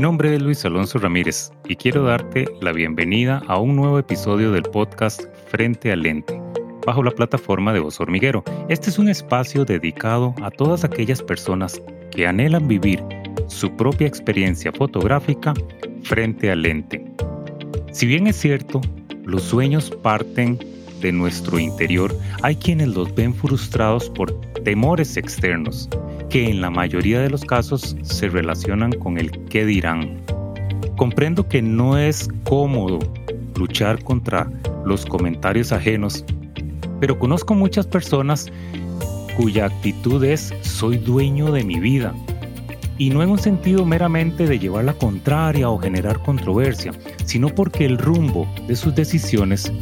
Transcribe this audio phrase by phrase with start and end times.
[0.00, 4.62] nombre es Luis Alonso Ramírez y quiero darte la bienvenida a un nuevo episodio del
[4.62, 6.40] podcast Frente al Lente,
[6.86, 8.42] bajo la plataforma de Voz Hormiguero.
[8.70, 11.82] Este es un espacio dedicado a todas aquellas personas
[12.12, 13.04] que anhelan vivir
[13.48, 15.52] su propia experiencia fotográfica
[16.04, 17.04] frente al lente.
[17.92, 18.80] Si bien es cierto,
[19.26, 20.58] los sueños parten
[21.00, 24.32] de nuestro interior, hay quienes los ven frustrados por
[24.64, 25.88] temores externos,
[26.28, 30.20] que en la mayoría de los casos se relacionan con el qué dirán.
[30.96, 32.98] Comprendo que no es cómodo
[33.56, 34.50] luchar contra
[34.84, 36.24] los comentarios ajenos,
[37.00, 38.46] pero conozco muchas personas
[39.36, 42.14] cuya actitud es soy dueño de mi vida.
[42.98, 46.92] Y no en un sentido meramente de llevar la contraria o generar controversia,
[47.24, 49.72] sino porque el rumbo de sus decisiones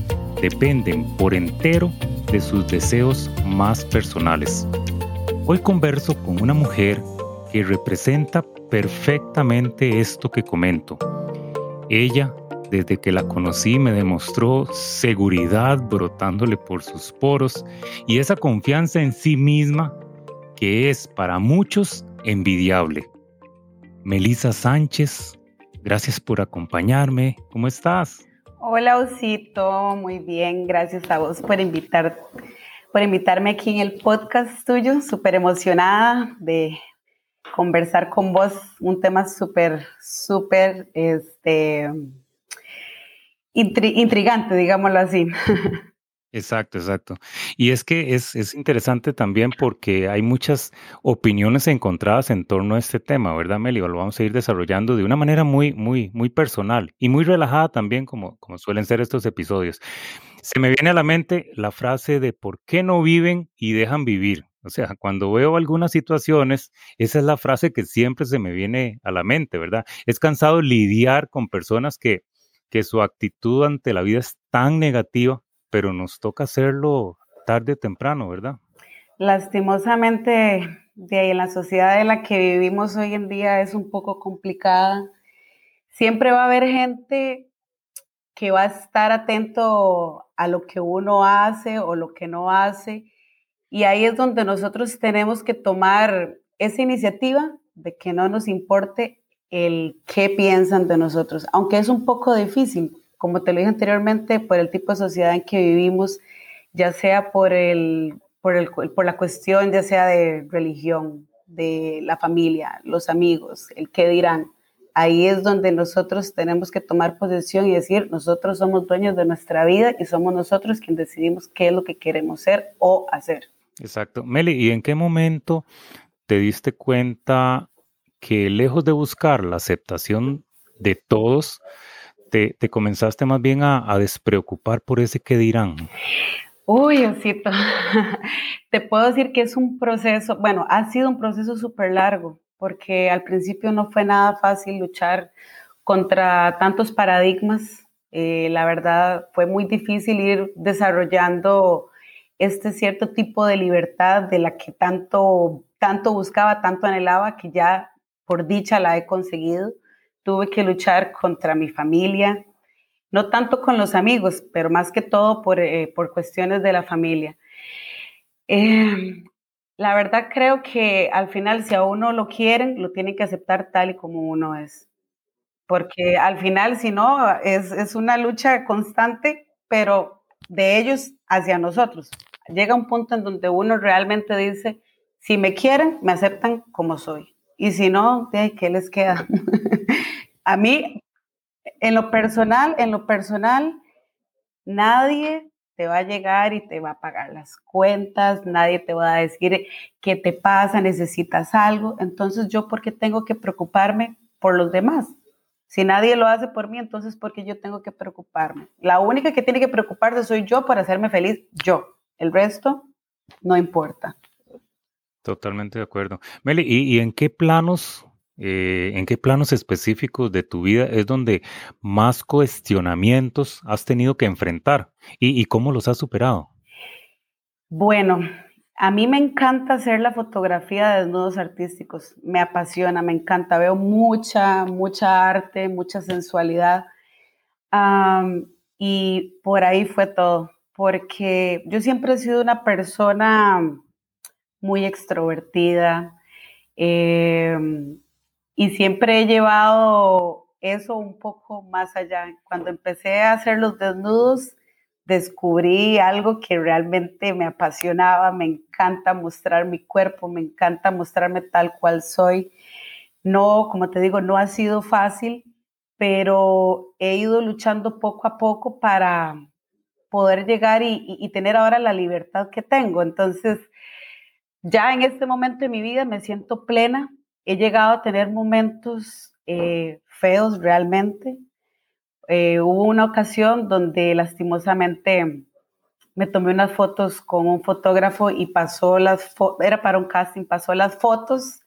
[0.41, 1.93] dependen por entero
[2.31, 4.67] de sus deseos más personales.
[5.47, 7.03] Hoy converso con una mujer
[7.53, 10.99] que representa perfectamente esto que comento.
[11.89, 12.35] Ella,
[12.71, 17.65] desde que la conocí, me demostró seguridad brotándole por sus poros
[18.07, 19.95] y esa confianza en sí misma
[20.55, 23.09] que es para muchos envidiable.
[24.05, 25.39] Melisa Sánchez,
[25.83, 27.37] gracias por acompañarme.
[27.51, 28.28] ¿Cómo estás?
[28.61, 32.19] Hola, Osito, muy bien, gracias a vos por invitar,
[32.93, 36.77] por invitarme aquí en el podcast tuyo, súper emocionada de
[37.55, 38.53] conversar con vos.
[38.81, 41.89] Un tema súper, súper, este,
[43.53, 45.29] intrigante, digámoslo así.
[46.33, 47.17] Exacto, exacto.
[47.57, 52.79] Y es que es, es, interesante también porque hay muchas opiniones encontradas en torno a
[52.79, 53.81] este tema, ¿verdad, Meli?
[53.81, 57.71] Lo vamos a ir desarrollando de una manera muy, muy, muy personal y muy relajada
[57.71, 59.81] también, como, como suelen ser estos episodios.
[60.43, 64.05] Se me viene a la mente la frase de ¿por qué no viven y dejan
[64.05, 64.45] vivir?
[64.63, 68.99] O sea, cuando veo algunas situaciones, esa es la frase que siempre se me viene
[69.03, 69.85] a la mente, ¿verdad?
[70.05, 72.21] Es cansado lidiar con personas que,
[72.69, 77.77] que su actitud ante la vida es tan negativa pero nos toca hacerlo tarde o
[77.77, 78.57] temprano, ¿verdad?
[79.19, 84.19] Lastimosamente, de en la sociedad en la que vivimos hoy en día es un poco
[84.19, 85.11] complicada.
[85.89, 87.51] Siempre va a haber gente
[88.35, 93.13] que va a estar atento a lo que uno hace o lo que no hace.
[93.71, 99.23] Y ahí es donde nosotros tenemos que tomar esa iniciativa de que no nos importe
[99.51, 104.41] el qué piensan de nosotros, aunque es un poco difícil, como te lo dije anteriormente,
[104.41, 106.21] por el tipo de sociedad en que vivimos,
[106.73, 112.17] ya sea por, el, por, el, por la cuestión, ya sea de religión, de la
[112.17, 114.47] familia, los amigos, el qué dirán.
[114.95, 119.65] Ahí es donde nosotros tenemos que tomar posición y decir, nosotros somos dueños de nuestra
[119.65, 123.45] vida y somos nosotros quienes decidimos qué es lo que queremos ser o hacer.
[123.81, 124.25] Exacto.
[124.25, 125.65] Meli, ¿y en qué momento
[126.27, 127.71] te diste cuenta
[128.21, 130.45] que lejos de buscar la aceptación
[130.79, 131.61] de todos,
[132.29, 135.77] te, comenzaste más bien a, despreocupar por ese que dirán.
[136.67, 137.51] Uy, Osito,
[138.71, 143.11] te puedo decir que es un proceso, bueno, ha sido un proceso súper largo, porque
[143.11, 145.33] al principio no fue nada fácil luchar
[145.85, 147.87] contra tantos paradigmas.
[148.11, 151.91] Eh, la verdad, fue muy difícil ir desarrollando
[152.39, 157.93] este cierto tipo de libertad de la que tanto, tanto buscaba, tanto anhelaba, que ya
[158.27, 159.73] por dicha la he conseguido
[160.29, 162.45] tuve que luchar contra mi familia,
[163.11, 166.83] no tanto con los amigos, pero más que todo por, eh, por cuestiones de la
[166.83, 167.39] familia.
[168.47, 169.25] Eh,
[169.79, 173.71] la verdad creo que al final si a uno lo quieren, lo tienen que aceptar
[173.73, 174.91] tal y como uno es.
[175.67, 182.11] Porque al final, si no, es, es una lucha constante, pero de ellos hacia nosotros.
[182.49, 184.83] Llega un punto en donde uno realmente dice,
[185.21, 187.35] si me quieren, me aceptan como soy.
[187.57, 189.27] Y si no, ¿qué les queda?
[190.49, 191.05] A mí,
[191.81, 193.83] en lo personal, en lo personal,
[194.65, 199.13] nadie te va a llegar y te va a pagar las cuentas, nadie te va
[199.13, 199.67] a decir
[200.01, 201.97] qué te pasa, necesitas algo.
[201.99, 205.07] Entonces, yo, ¿por qué tengo que preocuparme por los demás?
[205.67, 208.69] Si nadie lo hace por mí, entonces, ¿por qué yo tengo que preocuparme?
[208.79, 211.99] La única que tiene que preocuparse soy yo por hacerme feliz, yo.
[212.17, 212.85] El resto
[213.43, 214.17] no importa.
[215.21, 216.21] Totalmente de acuerdo.
[216.43, 218.08] Meli, y en qué planos
[218.41, 221.43] eh, ¿En qué planos específicos de tu vida es donde
[221.81, 226.51] más cuestionamientos has tenido que enfrentar y, cómo los has superado?
[227.69, 228.21] Bueno,
[228.77, 233.75] a mí me encanta hacer la fotografía de desnudos artísticos, me apasiona, me encanta, veo
[233.75, 236.85] mucha, mucha arte, mucha sensualidad.
[238.79, 243.61] y por ahí fue todo, porque yo siempre he sido una persona
[244.61, 246.15] muy extrovertida.
[246.77, 247.59] Eh,
[248.61, 252.27] y siempre he llevado eso un poco más allá.
[252.43, 254.57] Cuando empecé a hacer los desnudos,
[255.05, 261.79] descubrí algo que realmente me apasionaba, me encanta mostrar mi cuerpo, me encanta mostrarme tal
[261.79, 262.51] cual soy.
[263.23, 265.45] No, como te digo, no ha sido fácil,
[265.97, 269.37] pero he ido luchando poco a poco para
[270.09, 273.03] poder llegar y, tener ahora la libertad que tengo.
[273.03, 273.61] Entonces,
[274.63, 277.09] ya en este momento de mi vida me siento plena.
[277.51, 281.39] He llegado a tener momentos eh, feos realmente.
[282.29, 285.47] Eh, hubo una ocasión donde lastimosamente
[286.15, 290.75] me tomé unas fotos con un fotógrafo y pasó las era para un casting, pasó
[290.75, 291.63] las fotos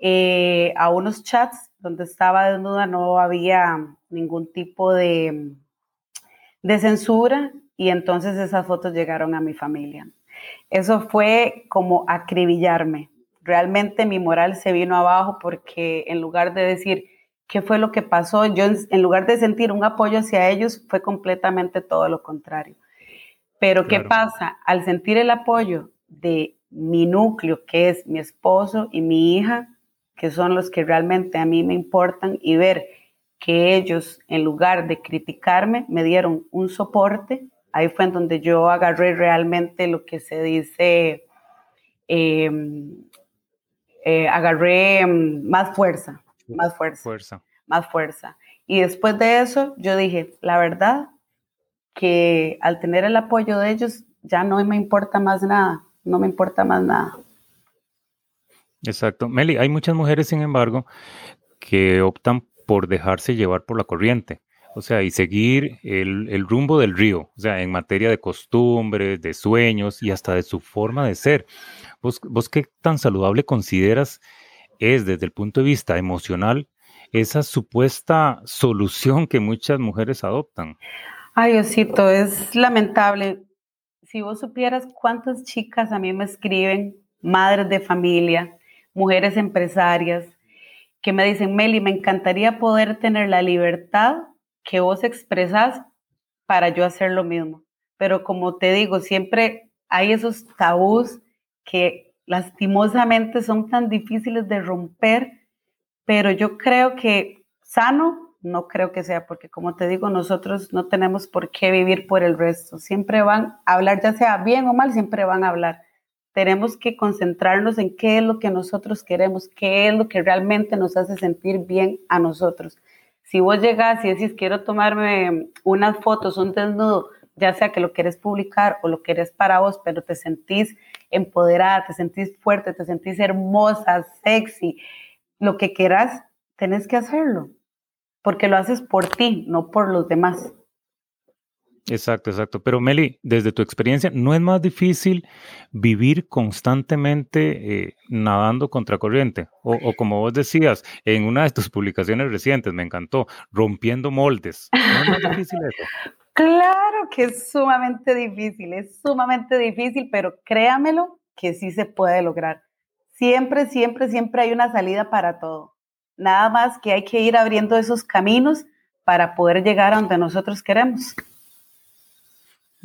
[0.00, 5.52] eh, a unos chats donde estaba desnuda, no había ningún tipo de,
[6.62, 10.08] de censura y entonces esas fotos llegaron a mi familia.
[10.70, 13.11] Eso fue como acribillarme.
[13.42, 17.04] Realmente mi moral se vino abajo porque en lugar de decir
[17.46, 21.02] qué fue lo que pasó, yo en lugar de sentir un apoyo hacia ellos, fue
[21.02, 22.76] completamente todo lo contrario.
[23.58, 24.58] Pero ¿qué pasa?
[24.64, 29.68] Al sentir el apoyo de mi núcleo, que es mi esposo y mi hija,
[30.16, 32.86] que son los que realmente a mí me importan, y ver
[33.38, 38.70] que ellos, en lugar de criticarme, me dieron un soporte, ahí fue en donde yo
[38.70, 41.24] agarré realmente lo que se dice,
[42.08, 43.04] em,
[44.04, 48.36] eh, agarré em, más fuerza, más fuerza, fuerza, más fuerza.
[48.66, 51.08] Y después de eso, yo dije, la verdad,
[51.94, 56.26] que al tener el apoyo de ellos, ya no me importa más nada, no me
[56.26, 57.16] importa más nada.
[58.82, 59.28] Exacto.
[59.28, 60.86] Meli, hay muchas mujeres, sin embargo,
[61.58, 64.40] que optan por dejarse llevar por la corriente,
[64.74, 69.34] o sea, y seguir el, rumbo del río, o sea, en materia de costumbres, de
[69.34, 71.46] sueños y hasta de su forma de ser.
[72.00, 74.20] ¿Vos, vos qué tan saludable consideras
[74.78, 76.68] es desde el punto de vista emocional
[77.12, 80.78] esa supuesta solución que muchas mujeres adoptan?
[81.34, 83.42] Ay, Osito, es lamentable.
[84.02, 88.56] Si vos supieras cuántas chicas a mí me escriben, madres de familia,
[88.94, 90.26] mujeres empresarias,
[91.02, 94.16] que me dicen, Meli, me encantaría poder tener la libertad
[94.64, 95.82] que vos expresás
[96.46, 97.62] para yo hacer lo mismo.
[97.96, 101.20] Pero como te digo, siempre hay esos tabús
[101.64, 105.32] que lastimosamente son tan difíciles de romper,
[106.04, 110.86] pero yo creo que sano, no creo que sea, porque como te digo, nosotros no
[110.86, 112.78] tenemos por qué vivir por el resto.
[112.78, 115.82] Siempre van a hablar, ya sea bien o mal, siempre van a hablar
[116.32, 120.76] tenemos que concentrarnos en qué es lo que nosotros queremos, qué es lo que realmente
[120.76, 122.78] nos hace sentir bien a nosotros.
[123.32, 127.94] Si vos llegás y decís, quiero tomarme unas fotos, un desnudo, ya sea que lo
[127.94, 130.76] querés publicar o lo querés para vos, pero te sentís
[131.10, 134.76] empoderada, te sentís fuerte, te sentís hermosa, sexy,
[135.38, 136.22] lo que quieras,
[136.56, 137.48] tenés que hacerlo,
[138.20, 140.52] porque lo haces por ti, no por los demás.
[141.88, 142.62] Exacto, exacto.
[142.62, 145.26] Pero Meli, desde tu experiencia, ¿no es más difícil
[145.72, 149.48] vivir constantemente eh, nadando contra corriente?
[149.62, 154.68] O, como vos decías en una de tus publicaciones recientes, me encantó, rompiendo moldes.
[154.72, 156.12] ¿No es más difícil eso?
[156.34, 162.62] Claro que es sumamente difícil, es sumamente difícil, pero créamelo que sí se puede lograr.
[163.12, 165.76] Siempre, siempre, siempre hay una salida para todo.
[166.16, 168.64] Nada más que hay que ir abriendo esos caminos
[169.04, 171.14] para poder llegar a donde nosotros queremos.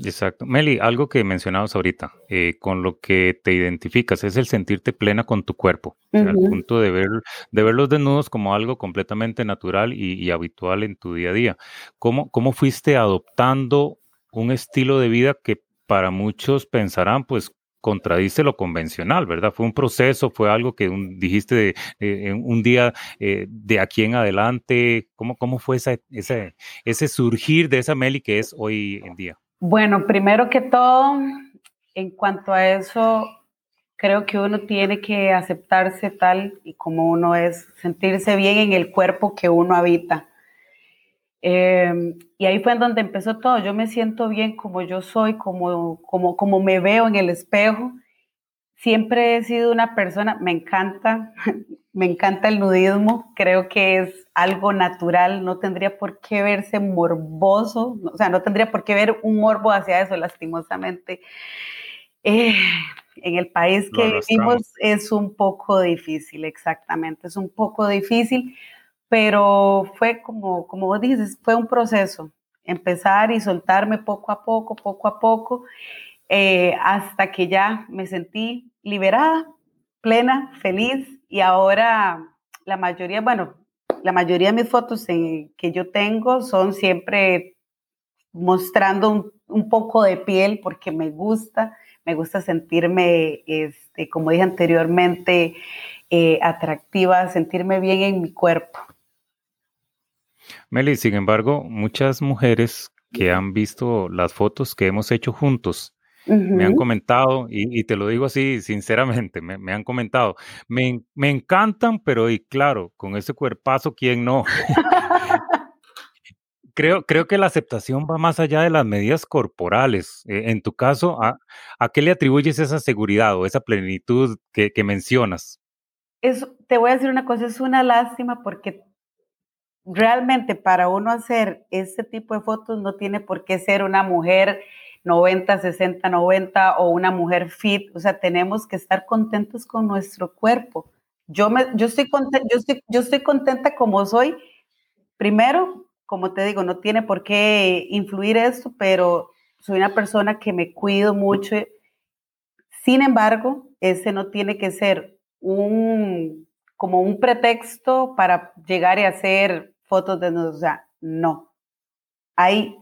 [0.04, 0.46] Exacto.
[0.46, 5.24] Meli, algo que mencionabas ahorita, eh, con lo que te identificas, es el sentirte plena
[5.24, 7.08] con tu cuerpo, al punto de ver,
[7.52, 11.58] de ver los desnudos como algo completamente natural y, habitual en tu día a día.
[11.98, 14.00] ¿Cómo, ¿Cómo fuiste adoptando
[14.32, 17.52] un estilo de vida que para muchos pensarán, pues,
[17.82, 19.54] contradice lo convencional, ¿verdad?
[19.54, 25.10] Fue un proceso, fue algo que dijiste de, un día eh, de aquí en adelante.
[25.16, 26.04] ¿Cómo, cómo fue ese,
[26.84, 29.40] ese surgir de esa Meli que es hoy en día?
[29.60, 31.20] Bueno, primero que todo,
[31.96, 33.26] en cuanto a eso,
[33.96, 38.92] creo que uno tiene que aceptarse tal y como uno es, sentirse bien en el
[38.92, 40.28] cuerpo que uno habita.
[41.42, 43.58] Em, y ahí fue en donde empezó todo.
[43.60, 47.94] Yo me siento bien como yo soy, como, como, como me veo en el espejo.
[48.78, 51.34] Siempre he sido una persona, me encanta,
[51.94, 57.98] me encanta el nudismo, creo que es algo natural, no tendría por qué verse morboso,
[58.04, 61.22] o sea, no tendría por qué ver un morbo hacia eso, lastimosamente.
[62.24, 62.54] Eh,
[63.16, 68.56] en el país que vivimos es un poco difícil, exactamente, es un poco difícil,
[69.10, 72.32] pero fue como, como vos dices, fue un proceso,
[72.64, 75.64] empezar y soltarme poco a poco, poco a poco,
[76.30, 79.48] eh, hasta que ya me sentí liberada,
[80.02, 83.56] plena, feliz y ahora la mayoría, bueno,
[84.04, 87.58] la mayoría de mis fotos que yo tengo son siempre
[88.32, 95.56] mostrando un, poco de piel porque me gusta, me gusta sentirme, este, como dije anteriormente,
[96.10, 98.80] eh, atractiva, sentirme bien en mi cuerpo.
[100.70, 105.97] Meli, sin embargo, muchas mujeres que han visto las fotos que hemos hecho juntos,
[106.28, 110.36] me han comentado, y, te lo digo así sinceramente, me, han comentado,
[110.68, 114.44] me, me, encantan, pero y claro, con ese cuerpazo, ¿quién no?
[116.74, 120.24] creo, creo que la aceptación va más allá de las medidas corporales.
[120.28, 121.40] E, en tu caso, ¿a,
[121.80, 125.60] ¿a, qué le atribuyes esa seguridad o esa plenitud que, que mencionas?
[126.68, 128.84] te voy a decir una cosa, es una lástima porque
[129.86, 134.62] realmente para uno hacer este tipo de fotos no tiene por qué ser una mujer
[135.08, 140.36] 90, 60, 90 o una mujer fit, o sea, tenemos que estar contentos con nuestro
[140.36, 140.92] cuerpo.
[141.28, 144.38] Yo, me, yo, estoy contenta, yo, estoy, yo estoy contenta como soy.
[145.18, 150.54] Primero, como te digo, no tiene por qué influir esto, pero soy una persona que
[150.54, 151.56] me cuido mucho.
[152.84, 156.48] Sin embargo, ese no tiene que ser un
[156.78, 161.52] como un pretexto para llegar y hacer fotos de O sea, no.
[162.36, 162.78] Hay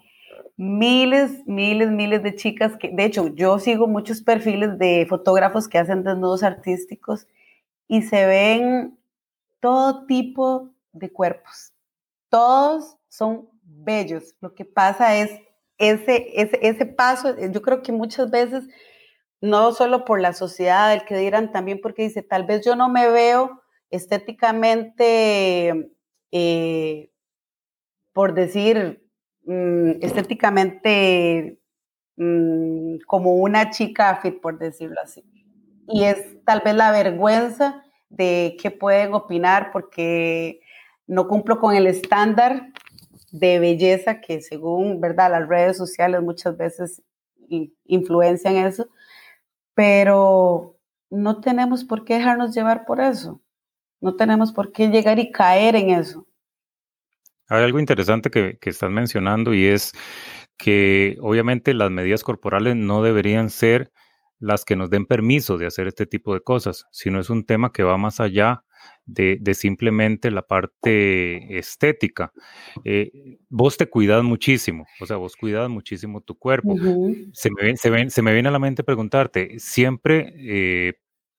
[0.58, 5.78] miles, miles, miles de chicas que, de hecho, yo sigo muchos perfiles de fotógrafos que
[5.78, 7.28] hacen desnudos artísticos
[7.88, 8.98] y se ven
[9.60, 11.74] todo tipo de cuerpos.
[12.30, 14.36] Todos son bellos.
[14.42, 15.32] Lo que pasa es
[15.78, 18.66] ese, ese, ese paso, yo creo que muchas veces,
[19.42, 22.90] no solo por la sociedad, el que dirán, también porque dice, tal vez yo no
[22.90, 25.92] me veo estéticamente
[26.32, 27.12] eh,
[28.12, 29.05] por decir,
[29.46, 31.60] mm, estéticamente
[32.18, 35.24] mm, como una chica fit, por decirlo así.
[35.88, 40.62] Y es tal vez la vergüenza de qué pueden opinar porque
[41.08, 42.72] no cumplo con el estándar
[43.32, 45.32] de belleza que según, ¿verdad?
[45.32, 47.02] Las redes sociales muchas veces
[47.86, 48.88] influencian eso,
[49.74, 50.78] pero
[51.10, 53.42] no tenemos por qué dejarnos llevar por eso.
[54.02, 56.28] No tenemos por qué llegar y caer en eso.
[57.48, 59.94] Hay algo interesante que, que estás mencionando y es
[60.58, 63.92] que obviamente las medidas corporales no deberían ser
[64.40, 67.72] las que nos den permiso de hacer este tipo de cosas, sino es un tema
[67.72, 68.64] que va más allá
[69.06, 72.32] de, simplemente la parte estética.
[72.84, 76.75] Eh, vos te cuidas muchísimo, o sea, vos cuidas muchísimo tu cuerpo.
[77.34, 80.94] se, me, se, se, me, viene a la mente preguntarte, siempre eh,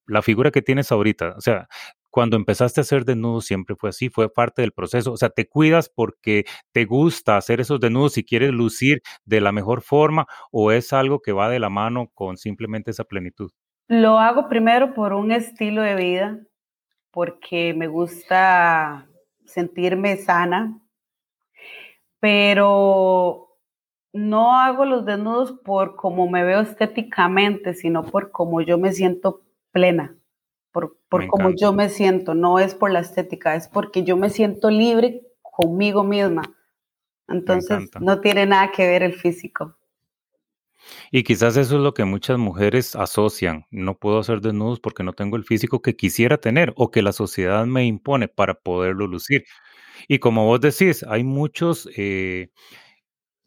[0.06, 1.68] la figura que tienes ahorita, o sea,
[2.16, 5.12] cuando empezaste a hacer desnudos siempre fue así, fue parte del proceso.
[5.12, 9.52] O sea, te cuidas porque te gusta hacer esos desnudos y quieres lucir de la
[9.52, 13.50] mejor forma o es algo que va de la mano con simplemente esa plenitud.
[13.88, 16.40] Lo hago primero por un estilo de vida,
[17.10, 19.06] porque me gusta
[19.44, 20.80] sentirme sana,
[22.18, 23.58] pero
[24.14, 29.42] no hago los desnudos por cómo me veo estéticamente, sino por cómo yo me siento
[29.70, 30.16] plena
[30.76, 34.28] por, por cómo yo me siento, no es por la estética, es porque yo me
[34.28, 36.42] siento libre conmigo misma.
[37.28, 39.74] Entonces no tiene nada que ver el físico.
[41.10, 43.64] Y quizás eso es lo que muchas mujeres asocian.
[43.70, 47.12] No puedo hacer desnudos porque no tengo el físico que quisiera tener o que la
[47.12, 49.46] sociedad me impone para poderlo lucir.
[50.08, 52.50] Y como vos decís, hay muchos eh,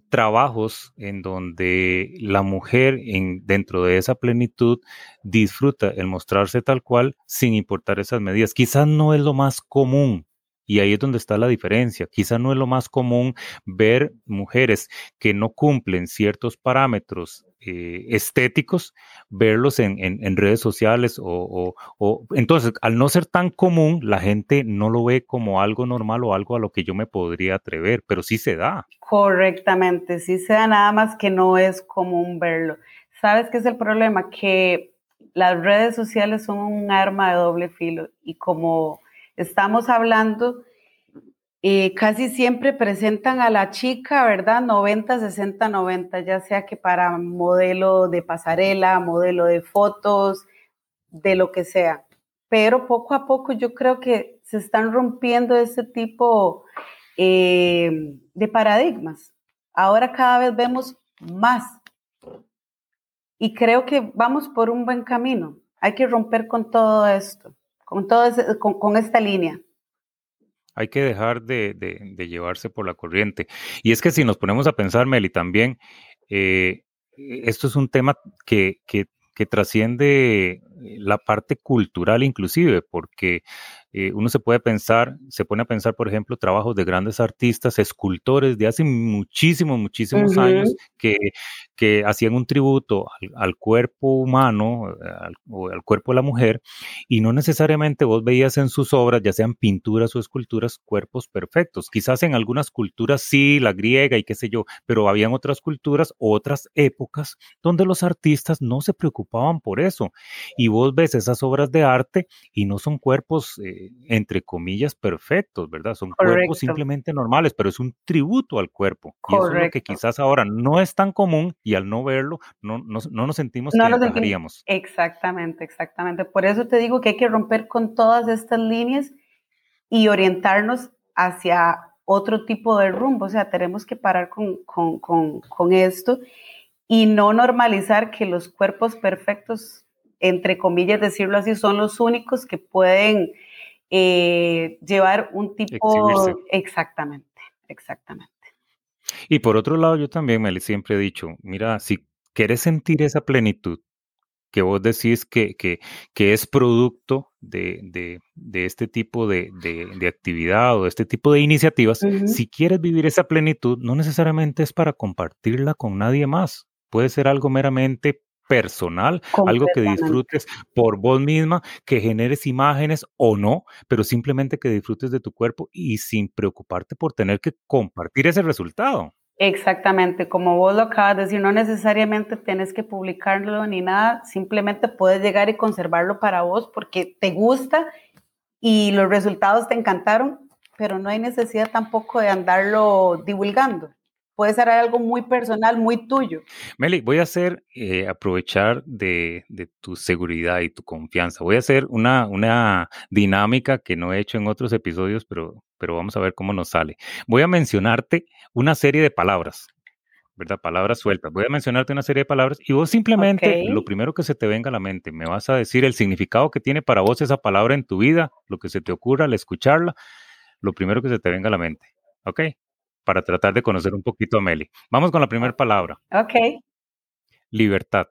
[0.09, 4.79] trabajos en donde la mujer en, dentro de esa plenitud
[5.23, 8.53] disfruta el mostrarse tal cual sin importar esas medidas.
[8.53, 10.25] Quizás no es lo más común.
[10.69, 12.05] Y ahí es donde está la diferencia.
[12.05, 13.33] Quizás no es lo más común
[13.65, 18.93] ver mujeres que no cumplen ciertos parámetros eh, estéticos,
[19.31, 21.73] verlos en, redes sociales o,
[22.35, 26.35] entonces al no ser tan común, la gente no lo ve como algo normal o
[26.35, 28.85] algo a lo que yo me podría atrever, pero sí se da.
[28.99, 32.77] Correctamente, sí se da nada más que no es común verlo.
[33.19, 34.29] ¿Sabes qué es el problema?
[34.29, 34.93] Que
[35.33, 39.01] las redes sociales son un arma de doble filo y como
[39.41, 40.63] estamos hablando,
[41.61, 44.61] y casi siempre presentan a la chica, ¿verdad?
[44.61, 50.45] 90, 60, 90, ya sea que para modelo de pasarela, modelo de fotos,
[51.09, 52.05] de lo que sea.
[52.47, 56.63] Pero poco a poco yo creo que se están rompiendo ese tipo
[57.17, 59.33] eh, de paradigmas.
[59.73, 61.63] Ahora cada vez vemos más.
[63.37, 65.57] Y creo que vamos por un buen camino.
[65.81, 67.53] Hay que romper con todo esto,
[67.89, 69.59] con, todo con esta línea.
[70.75, 71.75] Hay que dejar de,
[72.29, 73.47] llevarse por la corriente.
[73.81, 75.79] Y es que si nos ponemos a pensar, Meli, también,
[76.29, 76.83] eh,
[77.17, 78.15] esto es un tema
[78.45, 78.79] que,
[79.49, 80.61] trasciende
[80.97, 83.41] la parte cultural inclusive, porque
[83.93, 87.79] eh, uno se puede pensar, se pone a pensar, por ejemplo, trabajos de grandes artistas,
[87.79, 91.17] escultores de hace muchísimos, muchísimos años que,
[91.75, 94.95] que hacían un tributo al, cuerpo humano
[95.49, 96.61] o al cuerpo de la mujer
[97.07, 101.89] y no necesariamente vos veías en sus obras, ya sean pinturas o esculturas, cuerpos perfectos.
[101.89, 106.13] Quizás en algunas culturas sí, la griega y qué sé yo, pero habían otras culturas,
[106.17, 110.11] otras épocas donde los artistas no se preocupaban por eso.
[110.57, 115.69] Y vos ves esas obras de arte y no son cuerpos, eh, entre comillas, perfectos,
[115.69, 115.95] ¿verdad?
[115.95, 119.15] Son cuerpos simplemente normales, pero es un tributo al cuerpo.
[119.27, 122.39] Y eso es lo que quizás ahora no es tan común y al no verlo,
[122.61, 124.63] no, no, nos sentimos no que encajaríamos.
[124.65, 126.25] Exactamente, exactamente.
[126.25, 129.11] Por eso te digo que hay que romper con todas estas líneas
[129.89, 133.25] y orientarnos hacia otro tipo de rumbo.
[133.25, 136.19] O sea, tenemos que parar con, con, con, con esto
[136.87, 139.85] y no normalizar que los cuerpos perfectos
[140.19, 143.31] entre comillas decirlo así, son los únicos que pueden
[143.89, 146.35] eh, llevar un tipo...
[146.51, 148.31] Exactamente, exactamente.
[149.27, 153.21] Y por otro lado, yo también me siempre he dicho, mira, si quieres sentir esa
[153.21, 153.79] plenitud
[154.51, 155.79] que vos decís que, que,
[156.13, 161.31] que es producto de, de, de este tipo de, de, actividad o de este tipo
[161.31, 166.67] de iniciativas, si quieres vivir esa plenitud, no necesariamente es para compartirla con nadie más.
[166.89, 173.37] Puede ser algo meramente personal, algo que disfrutes por vos misma, que generes imágenes o
[173.37, 178.25] no, pero simplemente que disfrutes de tu cuerpo y sin preocuparte por tener que compartir
[178.25, 179.13] ese resultado.
[179.37, 184.87] Exactamente, como vos lo acabas de decir, no necesariamente tienes que publicarlo ni nada, simplemente
[184.87, 187.85] puedes llegar y conservarlo para vos porque te gusta
[188.59, 193.91] y los resultados te encantaron, pero no hay necesidad tampoco de andarlo divulgando
[194.39, 196.43] puede ser algo muy personal, muy tuyo.
[196.77, 199.43] Meli, voy a hacer, eh, aprovechar de,
[199.81, 201.43] tu seguridad y tu confianza.
[201.43, 205.97] Voy a hacer una, una dinámica que no he hecho en otros episodios, pero, pero
[205.97, 206.95] vamos a ver cómo nos sale.
[207.27, 209.67] Voy a mencionarte una serie de palabras.
[210.37, 210.57] ¿verdad?
[210.61, 211.33] Palabras sueltas.
[211.33, 214.47] Voy a mencionarte una serie de palabras y vos simplemente, lo primero que se te
[214.47, 217.35] venga a la mente, me vas a decir el significado que tiene para vos esa
[217.35, 219.95] palabra en tu vida, lo que se te ocurra al escucharla,
[220.61, 221.87] lo primero que se te venga a la mente.
[222.23, 222.39] ¿Ok?
[223.09, 224.69] Para tratar de conocer un poquito a Meli.
[224.91, 225.99] Vamos con la primera palabra.
[226.11, 226.61] Ok.
[227.49, 228.05] Libertad.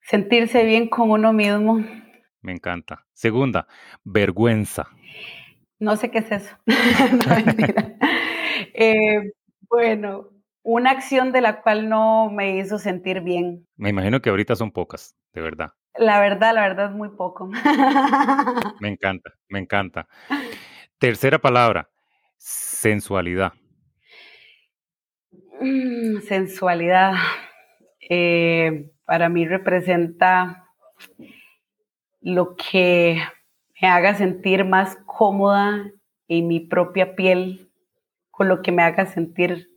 [0.00, 1.78] Sentirse bien con uno mismo.
[2.40, 3.06] Me encanta.
[3.12, 3.68] Segunda,
[4.02, 4.88] vergüenza.
[5.78, 6.56] No sé qué es eso.
[8.78, 9.32] Eh,
[9.70, 10.30] bueno,
[10.62, 13.66] una acción de la cual no me hizo sentir bien.
[13.76, 15.72] Me imagino que ahorita son pocas, de verdad.
[15.94, 17.48] La verdad, la verdad es muy poco.
[18.80, 20.08] me encanta, me encanta.
[20.98, 21.88] Tercera palabra,
[22.38, 23.52] sensualidad.
[25.60, 27.14] Mm, sensualidad.
[28.08, 30.68] Eh, para mí representa
[32.20, 33.22] lo que
[33.80, 35.90] me haga sentir más cómoda
[36.28, 37.70] en mi propia piel,
[38.30, 39.70] con lo que me haga sentir,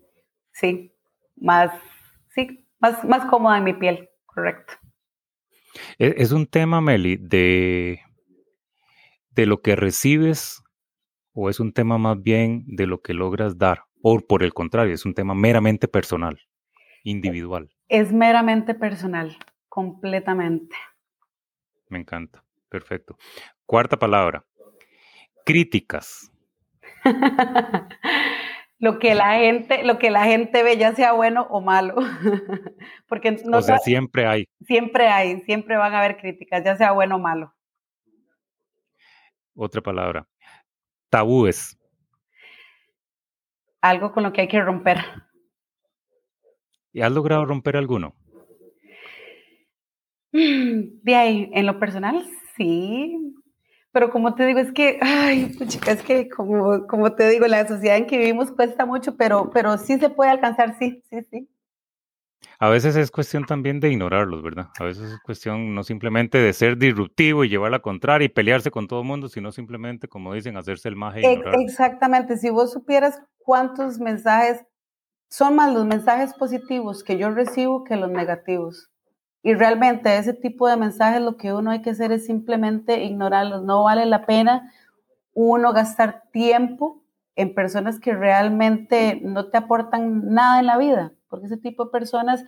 [0.52, 0.92] sí,
[1.36, 1.72] más,
[2.30, 4.74] sí, más, más cómoda en mi piel, correcto.
[5.98, 8.02] E, es un tema, Meli, de,
[9.32, 10.64] de lo que recibes
[11.34, 13.84] o es un tema más bien de lo que logras dar.
[14.02, 16.40] O por el contrario, es un tema meramente personal,
[17.04, 17.70] individual.
[17.90, 20.76] Es meramente personal, completamente.
[21.90, 23.18] Me encanta, perfecto.
[23.66, 24.46] Cuarta palabra,
[25.46, 26.32] críticas.
[28.80, 31.96] lo que la gente, lo que la gente ve, ya sea bueno o malo.
[33.08, 34.48] Porque no o sea, siempre hay.
[34.66, 37.54] Siempre hay, siempre van a haber críticas, ya sea bueno o malo.
[39.56, 40.26] Otra palabra,
[41.10, 41.79] tabúes
[43.82, 44.98] algo con lo que hay que romper.
[46.92, 48.16] ¿Y has logrado romper alguno?
[50.32, 53.36] De ahí, en lo personal, sí.
[53.92, 57.68] Pero como te digo, es que, ay, chica, es que como, como te digo, la
[57.68, 61.50] sociedad en que vivimos cuesta mucho, pero, pero sí se puede alcanzar, sí, sí, sí.
[62.62, 64.68] A veces es cuestión también de ignorarlos, ¿verdad?
[64.78, 68.70] A veces es cuestión no simplemente de ser disruptivo y llevar la contraria y pelearse
[68.70, 71.22] con todo el mundo, sino simplemente, como dicen, hacerse el maje.
[71.62, 74.66] Exactamente, si vos supieras cuántos mensajes,
[75.30, 78.90] son más los mensajes positivos que yo recibo que los negativos.
[79.42, 83.64] Y realmente ese tipo de mensajes lo que uno hay que hacer es simplemente ignorarlos.
[83.64, 84.74] No vale la pena
[85.34, 87.06] uno gastar tiempo
[87.38, 91.92] en personas que realmente no te aportan nada en la vida porque ese tipo de
[91.92, 92.44] personas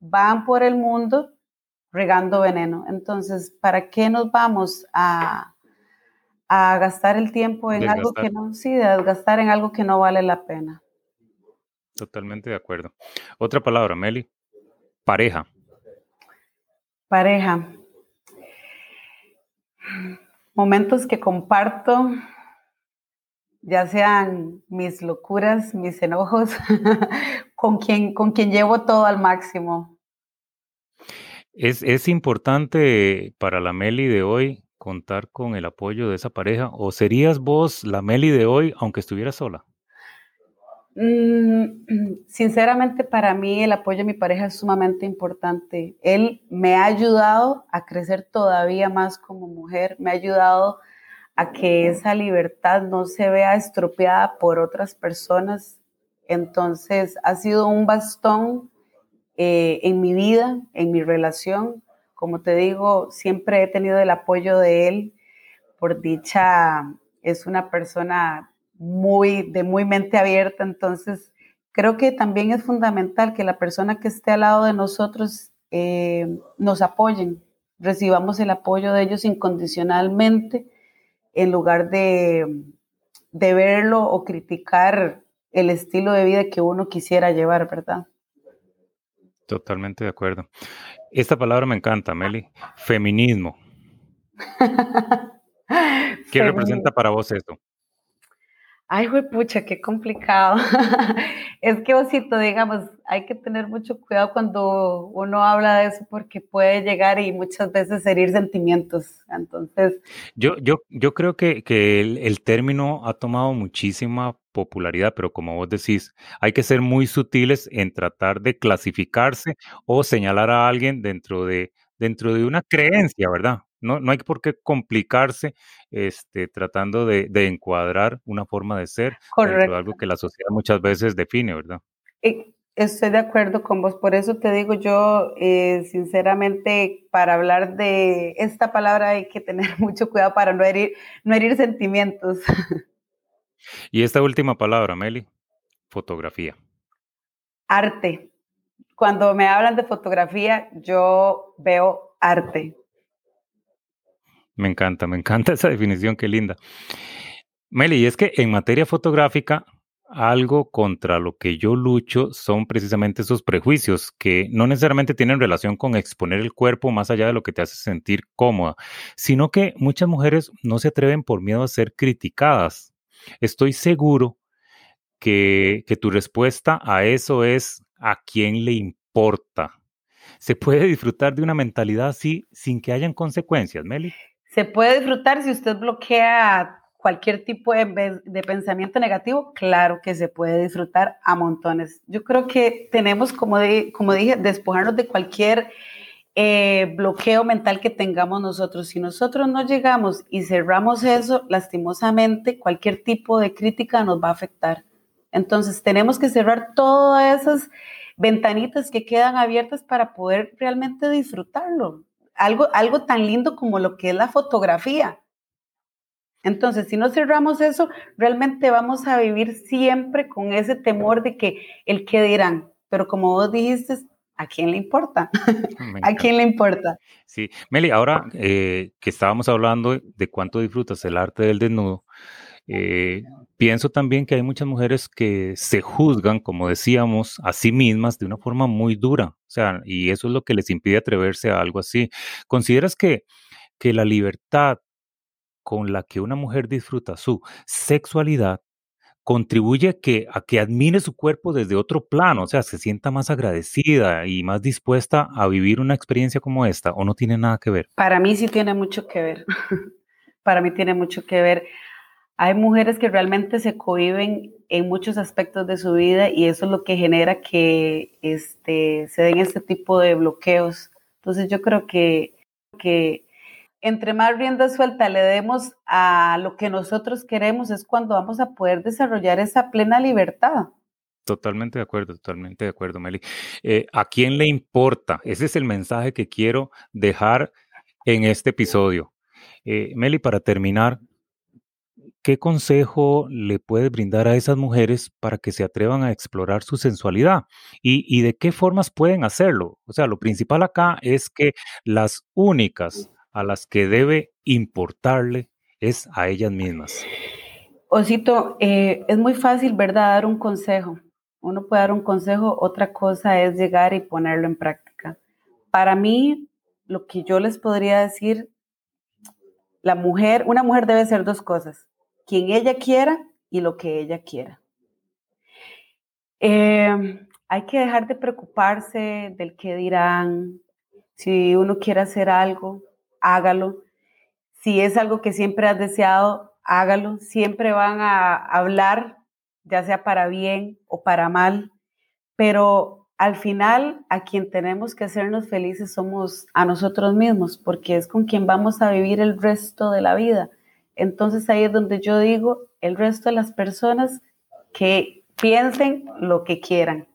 [0.00, 1.32] van por el mundo
[1.92, 2.84] regando veneno.
[2.88, 5.54] Entonces, ¿para qué nos vamos a,
[6.48, 10.22] a gastar el tiempo en algo que no, sí, gastar en algo que no vale
[10.22, 10.82] la pena?
[11.94, 12.92] Totalmente de acuerdo.
[13.38, 14.28] Otra palabra, Meli.
[15.04, 15.46] Pareja.
[17.08, 17.68] Pareja.
[20.54, 22.10] Momentos que comparto,
[23.66, 26.50] ya sean mis locuras, mis enojos,
[27.54, 29.98] con, quien, con quien llevo todo al máximo.
[31.52, 36.68] Es, es importante para la Meli de hoy contar con el apoyo de esa pareja
[36.72, 39.64] o serías vos la Meli de hoy aunque estuvieras sola?
[40.94, 41.86] Mm,
[42.28, 45.96] sinceramente, para mí el apoyo de mi pareja es sumamente importante.
[46.02, 50.93] Él me ha ayudado a crecer todavía más como mujer, me ha ayudado a
[51.52, 55.80] que esa libertad no se vea estropeada por otras personas.
[56.28, 58.70] Entonces, ha sido un bastón
[59.36, 61.82] eh, en mi vida, en mi relación.
[62.14, 65.14] Como te digo, siempre he tenido el apoyo de él.
[65.78, 66.84] Por dicha,
[67.22, 71.32] es una persona muy, de muy mente abierta, entonces
[71.72, 76.38] creo que también es fundamental que la persona que esté al lado de nosotros eh,
[76.58, 77.42] nos apoyen,
[77.78, 80.70] recibamos el apoyo de ellos incondicionalmente
[81.34, 82.46] en lugar de,
[83.32, 88.06] de verlo o criticar el estilo de vida que uno quisiera llevar, ¿verdad?
[89.46, 90.48] Totalmente de acuerdo.
[91.10, 92.48] Esta palabra me encanta, Meli.
[92.76, 93.56] Feminismo.
[96.32, 97.58] ¿Qué representa para vos esto?
[98.88, 100.56] Ay, güey, pucha, qué complicado.
[101.62, 106.42] es que, Osito, digamos, hay que tener mucho cuidado cuando uno habla de eso porque
[106.42, 109.24] puede llegar y muchas veces herir sentimientos.
[109.30, 109.94] Entonces.
[110.34, 115.56] Yo, yo, yo creo que, que el, el, término ha tomado muchísima popularidad, pero como
[115.56, 121.00] vos decís, hay que ser muy sutiles en tratar de clasificarse o señalar a alguien
[121.00, 123.60] dentro de, dentro de una creencia, ¿verdad?
[123.84, 125.54] No, no hay por qué complicarse
[125.90, 130.80] este, tratando de, encuadrar una forma de ser dentro de algo que la sociedad muchas
[130.80, 131.80] veces define, ¿verdad?
[132.76, 138.34] Estoy de acuerdo con vos, por eso te digo yo, eh, sinceramente, para hablar de
[138.38, 142.38] esta palabra hay que tener mucho cuidado para no herir, no herir sentimientos.
[143.90, 145.26] Y esta última palabra, Meli,
[145.88, 146.54] fotografía.
[147.66, 148.30] Arte.
[148.94, 152.76] Cuando me hablan de fotografía, yo veo arte.
[154.56, 156.56] Me encanta, me encanta esa definición, qué linda.
[157.70, 159.64] Meli, y es que en materia fotográfica,
[160.06, 165.76] algo contra lo que yo lucho son precisamente esos prejuicios que no necesariamente tienen relación
[165.76, 168.76] con exponer el cuerpo más allá de lo que te hace sentir cómoda,
[169.16, 172.94] sino que muchas mujeres no se atreven por miedo a ser criticadas.
[173.40, 174.38] Estoy seguro
[175.18, 179.80] que, que tu respuesta a eso es a quién le importa.
[180.38, 184.14] ¿Se puede disfrutar de una mentalidad así sin que hayan consecuencias, Meli?
[184.54, 190.62] Se puede disfrutar si usted bloquea cualquier tipo de, pensamiento negativo, claro que se puede
[190.62, 192.02] disfrutar a montones.
[192.06, 193.56] Yo creo que tenemos, como,
[193.92, 195.70] como dije, despojarnos de cualquier
[196.36, 198.86] eh, bloqueo mental que tengamos nosotros.
[198.86, 204.32] Si nosotros no llegamos y cerramos eso, lastimosamente, cualquier tipo de crítica nos va a
[204.34, 204.84] afectar.
[205.32, 207.70] Entonces, tenemos que cerrar todas esas
[208.16, 212.04] ventanitas que quedan abiertas para poder realmente disfrutarlo
[212.34, 215.20] algo, algo tan lindo como lo que es la fotografía.
[216.42, 221.66] Entonces, si no cerramos eso, realmente vamos a vivir siempre con ese temor de que
[221.86, 222.70] el que dirán.
[222.90, 223.96] Pero como vos dijiste,
[224.36, 225.30] ¿a quién le importa?
[226.02, 226.98] ¿A quién le importa?
[227.24, 232.04] Sí, Meli, ahora eh, que estábamos hablando de cuánto disfrutas el arte del desnudo,
[232.66, 233.22] eh,
[233.56, 238.26] pienso también que hay muchas mujeres que se juzgan, como decíamos, a sí mismas de
[238.26, 239.26] una forma muy dura.
[239.26, 242.10] O sea, y eso es lo que les impide atreverse a algo así.
[242.46, 243.24] ¿Consideras que,
[243.78, 244.78] que la libertad
[245.62, 248.60] con la que una mujer disfruta su sexualidad
[249.24, 253.10] contribuye a que, a que admire su cuerpo desde otro plano, o sea, se sienta
[253.10, 257.58] más agradecida y más dispuesta a vivir una experiencia como esta, o no tiene nada
[257.58, 257.88] que ver?
[257.94, 259.46] Para mí sí tiene mucho que ver.
[260.42, 261.64] Para mí tiene mucho que ver.
[262.36, 266.70] Hay mujeres que realmente se cohiben en muchos aspectos de su vida y eso es
[266.70, 270.90] lo que genera que este, se den este tipo de bloqueos.
[271.16, 272.34] Entonces yo creo que,
[272.78, 273.26] que
[273.80, 278.54] entre más rienda suelta le demos a lo que nosotros queremos es cuando vamos a
[278.54, 280.68] poder desarrollar esa plena libertad.
[281.24, 283.20] Totalmente de acuerdo, totalmente de acuerdo, Meli.
[283.62, 285.20] Eh, ¿A quién le importa?
[285.24, 287.52] Ese es el mensaje que quiero dejar
[288.04, 289.12] en este episodio.
[289.64, 290.98] Eh, Meli, para terminar,
[292.24, 296.78] ¿qué consejo le puede brindar a esas mujeres para que se atrevan a explorar su
[296.78, 297.44] sensualidad?
[297.82, 299.78] ¿Y, de qué formas pueden hacerlo?
[299.84, 301.52] O sea, lo principal acá es que
[301.84, 307.04] las únicas a las que debe importarle es a ellas mismas.
[307.88, 310.14] Osito, eh, es muy fácil, ¿verdad?
[310.14, 310.98] Dar un consejo.
[311.40, 315.18] Uno puede dar un consejo, otra cosa es llegar y ponerlo en práctica.
[315.70, 316.48] Para mí,
[316.86, 318.48] lo que yo les podría decir
[319.82, 321.86] la mujer, una mujer debe ser dos cosas,
[322.26, 324.60] quien ella quiera y lo que ella quiera.
[326.40, 330.60] Eh, hay que dejar de preocuparse del que dirán.
[331.14, 332.82] Si uno quiere hacer algo,
[333.20, 333.84] hágalo.
[334.60, 337.18] Si es algo que siempre has deseado, hágalo.
[337.18, 339.18] Siempre van a hablar,
[339.64, 341.70] ya sea para bien o para mal,
[342.36, 348.08] pero al final a quien tenemos que hacernos felices somos a nosotros mismos, porque es
[348.08, 350.50] con quien vamos a vivir el resto de la vida.
[350.96, 354.20] Entonces ahí es donde yo digo, el resto de las personas
[354.72, 357.08] que piensen lo que quieran.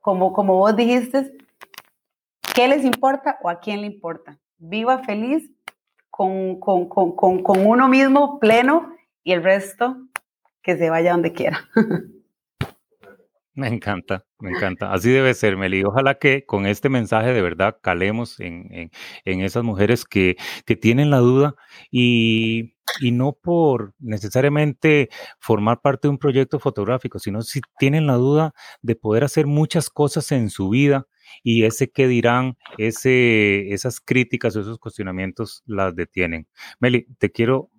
[0.00, 1.36] Como, como vos dijiste,
[2.54, 4.38] ¿qué les importa o a quién le importa?
[4.58, 5.50] Viva feliz
[6.10, 9.96] con, con, con, con uno mismo pleno y el resto
[10.62, 11.60] que se vaya donde quiera.
[13.58, 14.92] Me encanta, me encanta.
[14.92, 15.82] Así debe ser, Meli.
[15.82, 18.92] Ojalá que con este mensaje de verdad calemos en,
[19.24, 21.56] en, esas mujeres que, que, tienen la duda
[21.90, 25.08] y, y, no por necesariamente
[25.40, 29.90] formar parte de un proyecto fotográfico, sino si tienen la duda de poder hacer muchas
[29.90, 31.08] cosas en su vida
[31.42, 36.46] y ese que dirán, ese, esas críticas o esos cuestionamientos las detienen.
[36.78, 37.72] Meli, te quiero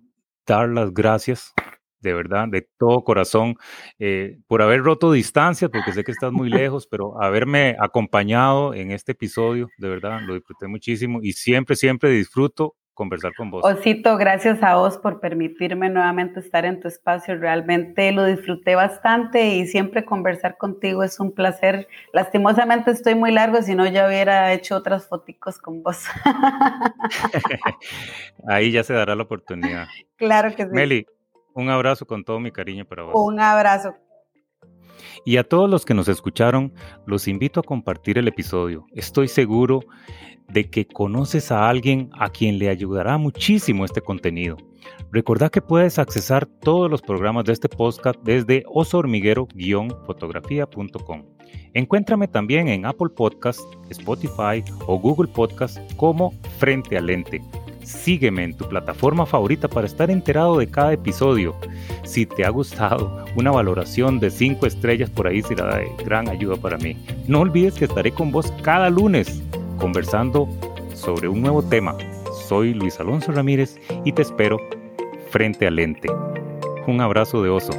[0.44, 1.54] dar las gracias
[2.00, 3.56] de verdad, de todo corazón,
[3.98, 8.90] eh, por haber roto distancias, porque sé que estás muy lejos, pero haberme acompañado en
[8.90, 13.64] este episodio, de verdad, lo disfruté muchísimo y siempre, siempre disfruto conversar con vos.
[13.64, 17.34] Osito, gracias a vos por permitirme nuevamente estar en tu espacio.
[17.34, 21.88] Realmente lo disfruté bastante y siempre conversar contigo es un placer.
[22.12, 26.04] Lastimosamente estoy muy largo, si no ya hubiera hecho otras foticos con vos.
[28.46, 29.86] Ahí ya se dará la oportunidad.
[30.20, 30.68] Claro que sí.
[30.70, 31.06] Meli,
[31.60, 33.12] un abrazo con todo mi cariño para vos.
[33.14, 33.94] Un abrazo.
[35.24, 36.72] Y a todos los que nos escucharon,
[37.06, 38.86] los invito a compartir el episodio.
[38.92, 39.80] Estoy seguro
[40.48, 44.56] de que conoces a alguien a quien le ayudará muchísimo este contenido.
[45.12, 51.24] Recordá que puedes accesar todos los programas de este podcast desde osormiguero-fotografía.com.
[51.74, 57.42] Encuéntrame también en Apple Podcast, Spotify o Google Podcast como Frente al Lente.
[57.90, 61.56] Sígueme en tu plataforma favorita para estar enterado de cada episodio.
[62.04, 66.56] Si te ha gustado, una valoración de 5 estrellas por ahí será de gran ayuda
[66.56, 66.96] para mí.
[67.26, 69.42] No olvides que estaré con vos cada lunes
[69.78, 70.48] conversando
[70.94, 71.96] sobre un nuevo tema.
[72.46, 74.58] Soy Luis Alonso Ramírez y te espero
[75.30, 76.08] frente al lente.
[76.86, 77.72] Un abrazo de oso.